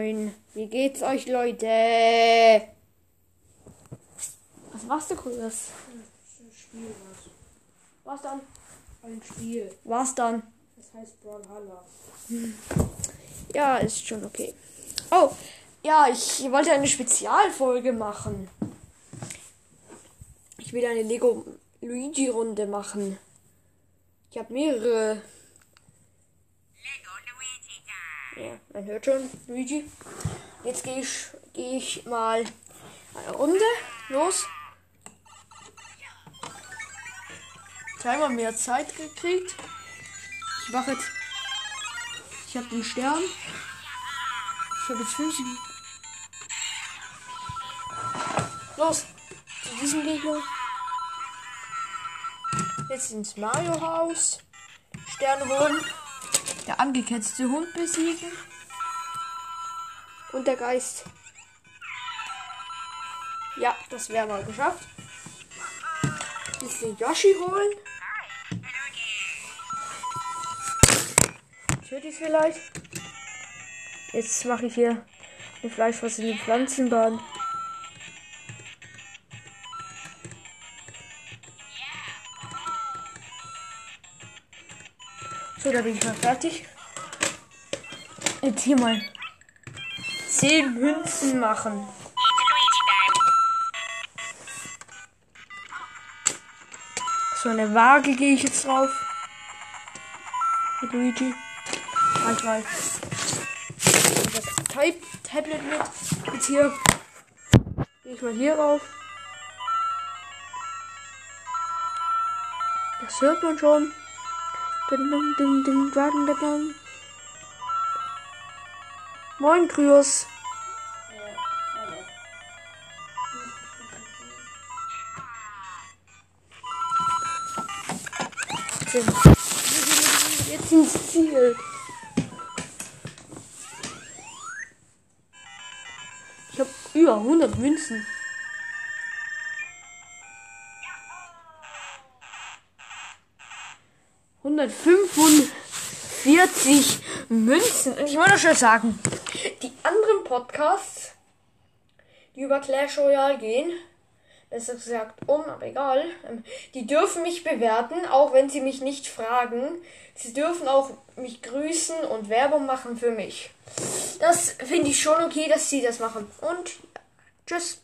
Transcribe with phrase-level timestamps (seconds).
[0.00, 1.66] Moin, wie geht's euch, Leute?
[4.72, 5.72] Was machst du, Grüß?
[6.58, 7.18] Spiel was.
[8.04, 8.40] Was dann?
[9.02, 9.70] Ein Spiel.
[9.84, 10.42] Was dann?
[10.78, 11.84] Das heißt Brawlhalla.
[13.54, 14.54] Ja, ist schon okay.
[15.10, 15.32] Oh,
[15.82, 18.48] ja, ich wollte eine Spezialfolge machen.
[20.56, 21.44] Ich will eine Lego
[21.82, 23.18] Luigi Runde machen.
[24.30, 25.20] Ich habe mehrere.
[26.86, 28.42] Lego Luigi da.
[28.42, 29.90] Ja, man hört schon, Luigi.
[30.64, 32.44] Jetzt gehe ich, gehe ich mal
[33.14, 33.64] eine Runde.
[34.08, 34.46] Los.
[38.00, 39.54] Zweimal mehr Zeit gekriegt.
[40.66, 41.10] Ich mache jetzt.
[42.48, 43.22] Ich habe den Stern.
[43.22, 45.34] Ich habe jetzt fünf.
[48.76, 49.04] Los.
[49.62, 50.42] Zu diesem Gegner.
[52.88, 54.38] Jetzt ins Mario-Haus.
[55.14, 55.84] Stern holen.
[56.66, 58.32] Der angeketzte Hund besiegen.
[60.32, 61.04] Und der Geist.
[63.56, 64.86] Ja, das wäre mal geschafft.
[66.80, 67.72] Den Yoshi holen.
[71.82, 72.60] Ich vielleicht.
[74.12, 75.04] Jetzt mache ich hier
[75.62, 77.20] eine Fleischfass in die Pflanzenbahn.
[85.62, 86.64] So, da bin ich mal fertig.
[88.40, 89.02] Jetzt hier mal
[90.30, 91.86] 10 Münzen machen.
[97.42, 98.90] So eine Waage gehe ich jetzt drauf.
[100.82, 101.34] Mit Luigi.
[102.24, 102.62] Manchmal.
[103.82, 106.34] Das Tab Tablet mit.
[106.34, 106.72] Jetzt hier.
[108.04, 108.82] Gehe ich mal hier rauf.
[113.00, 113.92] Das hört man schon.
[114.90, 116.74] Ding, ding, ding, ding, Dragon Ding.
[119.40, 120.26] Moin, Kryos.
[130.50, 131.56] Jetzt ins Ziel.
[136.52, 138.06] Ich habe über 100 Münzen.
[146.24, 147.94] Hundertfünfundvierzig Münzen.
[147.94, 148.98] Und ich wollte schon sagen,
[149.62, 151.12] die anderen Podcasts,
[152.36, 153.72] die über Clash Royale gehen,
[154.50, 156.04] besser gesagt um, aber egal.
[156.28, 156.44] Ähm,
[156.74, 159.78] Die dürfen mich bewerten, auch wenn sie mich nicht fragen.
[160.14, 163.50] Sie dürfen auch mich grüßen und Werbung machen für mich.
[164.18, 166.30] Das finde ich schon okay, dass sie das machen.
[166.40, 166.72] Und
[167.46, 167.78] tschüss.